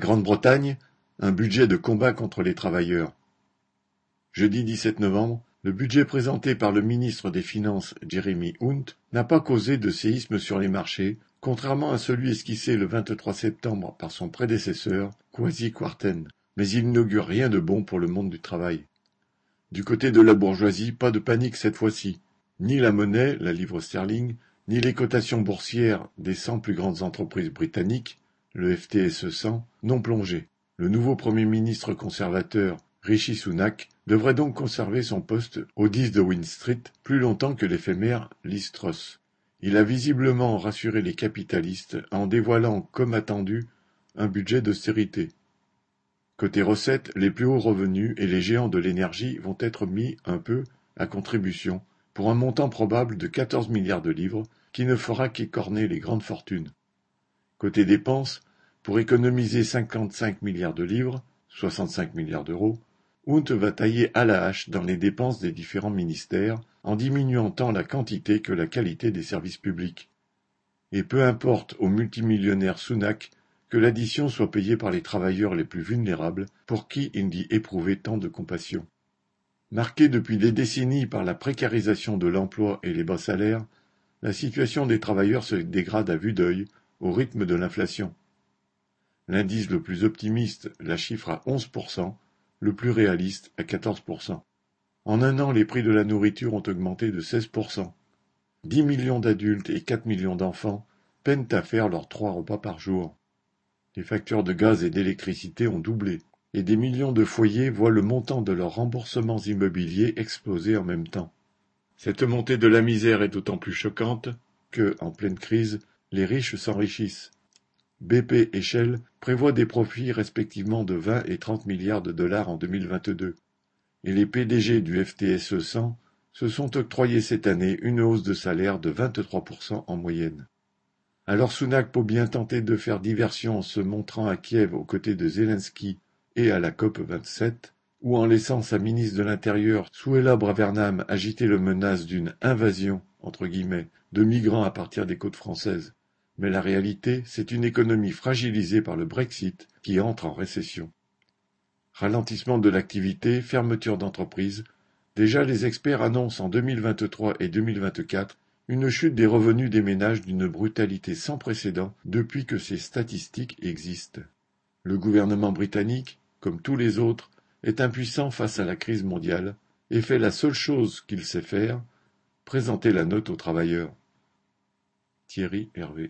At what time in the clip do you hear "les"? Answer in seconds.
2.42-2.54, 10.58-10.68, 24.80-24.94, 41.00-41.14, 47.14-47.30, 48.26-48.40, 55.86-56.00, 64.82-64.96, 74.90-75.02, 75.54-75.64, 82.94-83.04, 95.50-95.64, 103.96-104.02, 116.12-116.24, 124.12-124.26, 155.44-155.66, 166.76-166.98